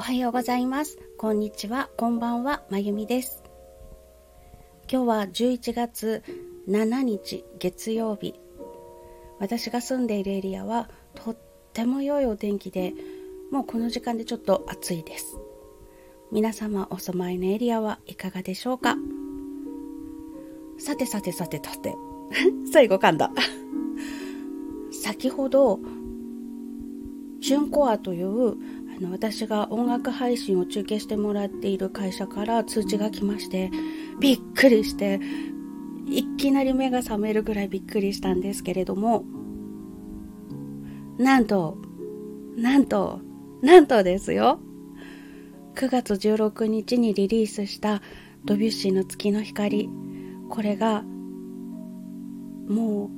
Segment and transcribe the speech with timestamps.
[0.00, 0.98] おはようございます。
[1.18, 1.90] こんにちは。
[1.98, 2.62] こんばんは。
[2.70, 3.42] まゆみです。
[4.90, 6.24] 今日は11月
[6.66, 8.34] 7日月曜日。
[9.40, 11.36] 私が住んでいるエリアはとっ
[11.74, 12.94] ても良いお天気で、
[13.52, 15.36] もうこの時間でちょっと暑いです。
[16.32, 18.96] 皆様お住まいのエリアはいかがでしょうか？
[20.78, 21.94] さてさてさてさて。
[22.72, 23.30] 最後噛んだ。
[24.92, 25.78] 先ほど、
[27.42, 33.70] チュンコアというの私が音楽配信を中継してもらっている会社から通知が来まして
[34.20, 35.20] びっくりして
[36.06, 39.24] いきなり目が覚めるぐらいびっくりしたんですけれども
[41.18, 41.78] なんと
[42.56, 43.20] なんと
[43.62, 44.58] なんとですよ。
[45.74, 48.00] 9月16日にリリースした
[48.44, 49.90] ドビュッシーの月の光。
[50.48, 51.02] これが
[52.66, 53.10] も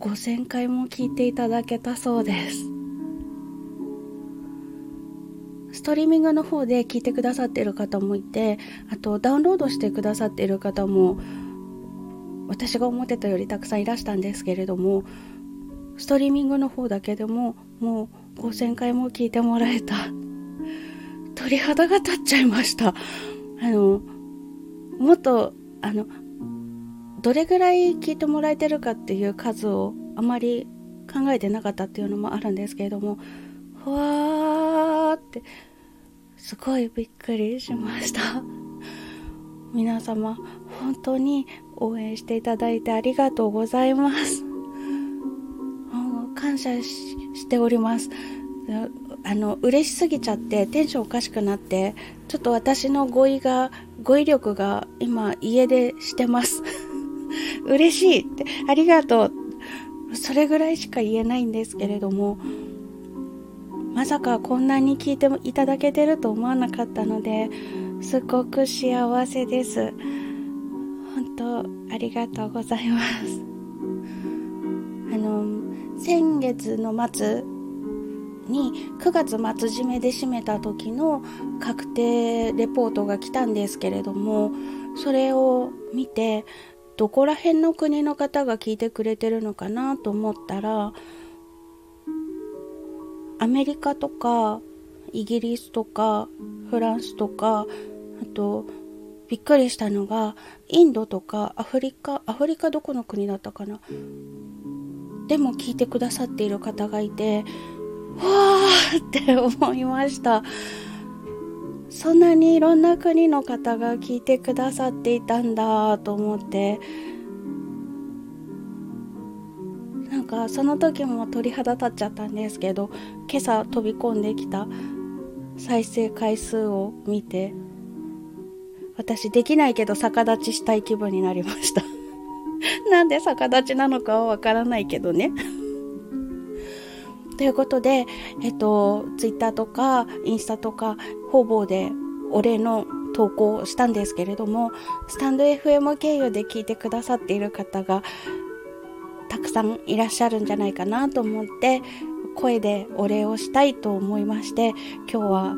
[0.00, 2.77] う5000回も聞いていただけたそうです。
[5.78, 8.58] ストリーミングの方で聞いてくださってる方もいて
[8.90, 11.20] あとダウンロードしてくださっている方も
[12.48, 15.04] 私が思ってたよりたくさんいらしたんですけれども
[15.96, 19.94] ストリーミングの方だけでももう5000回も聞いてもらえた。
[21.36, 22.88] 鳥肌が立っちゃいました。
[22.88, 24.00] あの
[24.98, 26.06] もっとあの
[27.22, 30.66] どれぐらい聞いてもらえてるかっていう数をあまり
[31.12, 33.18] 考えてなかったっていうのもあるんですけれども
[33.84, 34.77] ふわ
[35.14, 35.42] って
[36.36, 38.20] すごいびっくりしました。
[39.74, 40.38] 皆様
[40.80, 44.44] 本当に応援していただいてありがとうございます。
[46.34, 48.10] 感謝しております。
[49.24, 51.94] あの嬉しすぎちゃってテンションおかしくなって
[52.28, 56.62] ちょっと私の語彙が語彙力が今家でしてます。
[57.66, 59.32] 嬉しいってありがとう。
[60.16, 62.38] それぐらいしか言えないんですけれども
[63.98, 67.50] まさかこんなに聞いていただけてると思わなかったので
[68.00, 69.92] すごく幸せです。
[71.16, 71.58] 本当
[71.92, 73.42] ありがとうございます。
[75.12, 77.42] あの先月の末
[78.46, 78.70] に
[79.00, 79.38] 9月末
[79.82, 81.20] 締めで締めた時の
[81.58, 84.52] 確定レポートが来たんですけれども
[84.94, 86.44] それを見て
[86.96, 90.92] どこら辺の国の方が聞いてくれてるのかなと思ったら
[93.38, 94.60] アメリカとか
[95.12, 96.28] イギリスとか
[96.70, 97.66] フランスとか
[98.22, 98.66] あと
[99.28, 100.36] びっくりしたのが
[100.68, 103.80] インドとかアフリカアフリカどこの国だったかな。
[105.28, 107.44] でも聞いてくださっている方がいて
[108.16, 110.42] わーって思いました。
[111.90, 116.80] そんなにいろんな国の方が聞いてくださっていたんだと思って。
[120.28, 122.90] かその時も鳥肌立っちゃったんですけど
[123.28, 124.68] 今朝飛び込んできた
[125.56, 127.52] 再生回数を見て
[128.96, 131.82] 私できないけど逆立ちしたい気分になりました。
[132.90, 135.32] なんで逆立ちなのかはわからないけどね。
[137.38, 138.06] ということで、
[138.42, 140.96] えっと、ツイッターとかインスタとか
[141.30, 141.92] 方々で
[142.32, 144.72] お礼の投稿したんですけれども
[145.06, 148.02] スタンド FM 経由で聞いてくださっている方が
[149.28, 151.82] たくさんいらっしゃるんじゃないかなと思って
[152.36, 155.54] 声でお礼をしたいと思いまして今日は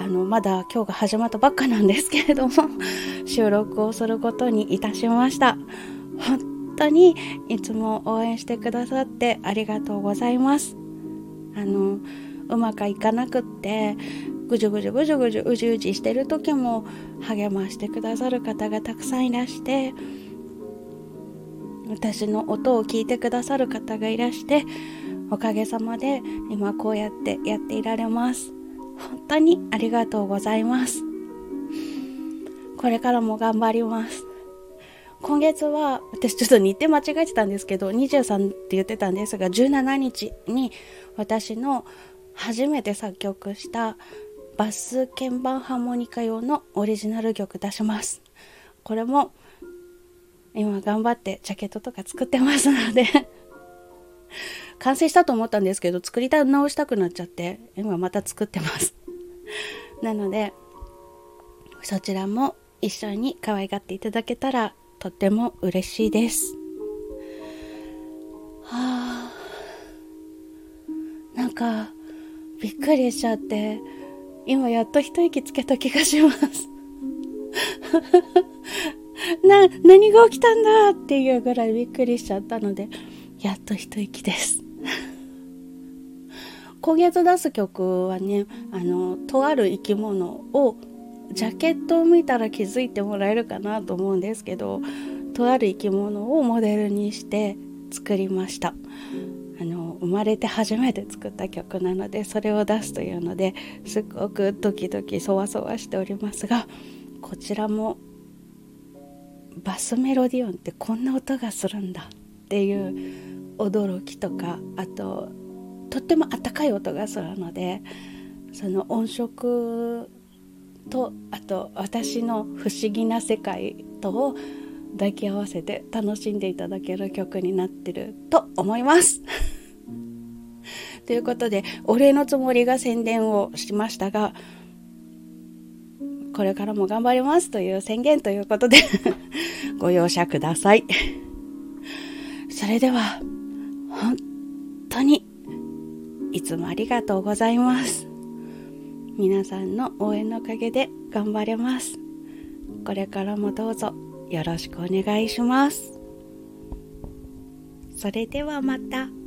[0.00, 2.54] あのまだ今日が始まったばっかなんですけれども
[3.26, 5.58] 収録をすることにいたしました。
[6.18, 7.14] 本当に
[7.48, 10.76] いつも応援してくださってありがとうございます。
[11.54, 11.98] あの
[12.48, 13.96] うまくいかなくって
[14.48, 16.84] ぐじゅぐじゅぐじゅぐじゅうじうじしてる時も
[17.20, 19.92] 励ましてくださる方がたくさんいらして
[21.90, 24.64] 私の音を聞いてくださる方がいらして
[25.30, 28.52] おかげさまで今こうやってやっていられます。
[28.98, 31.02] 本当にありがとうございます。
[32.76, 34.24] これからも頑張ります。
[35.22, 40.72] 今月は私ちょっと日程間違えてたんですけど23って言ってたんですが17日に
[41.16, 41.84] 私の
[42.32, 43.98] 初めて作曲した
[44.56, 48.22] バス鍵盤ハーモニカ用のオリジナル曲出します。
[48.82, 49.32] これも
[50.60, 53.06] 今頑張ってジャケットとか作ってますので。
[54.78, 58.94] 完成したと思ったんですけど作り直したくなっちゃって今また作ってます。
[60.02, 60.52] なので
[61.82, 66.54] そちらも一緒に可愛がっていただけたらとっても嬉しいです。
[68.64, 69.32] はあ。
[71.34, 71.90] なんか
[72.60, 73.80] びっくりしちゃって
[74.46, 76.68] 今やっと一息つけた気がします。
[79.44, 82.88] な、何が起きたんだっていうぐらいびっくりしちゃったので、
[83.40, 84.62] やっと一息です。
[86.80, 90.76] 今月出す曲はねあのとある生き物を
[91.32, 94.80] ジャケットを見たら気づいてもらえるかなと思うんですけど
[95.34, 97.56] とある生き物をモデルにして
[97.92, 98.74] 作りました
[99.60, 103.54] あの生まれて初めて作った曲なのでそれを出すというので
[103.84, 106.66] すっごくドキドキそわそわしておりますが
[107.20, 107.98] こちらも
[109.62, 115.30] バスメロディオンってこんな音がするんだっていう驚きとかあと
[115.90, 117.82] とってもあったかい音がするので
[118.52, 120.08] その音色
[120.88, 124.34] とあと私の不思議な世界とを
[124.92, 129.22] 抱き合わせて楽しんでいただける曲になってると思います。
[131.06, 134.32] ということでお礼のつもりが宣伝をしましたが
[136.34, 138.78] これからも頑張りますという宣言ということで
[139.80, 140.84] ご容赦ください。
[142.50, 143.20] それでは
[143.90, 144.16] 本
[144.90, 145.26] 当に
[146.32, 148.06] いつもありがとうございます。
[149.16, 151.98] 皆さんの応援のおかげで頑張れます。
[152.84, 153.94] これからもどうぞ
[154.30, 155.98] よろしくお願いします。
[157.96, 159.19] それではまた。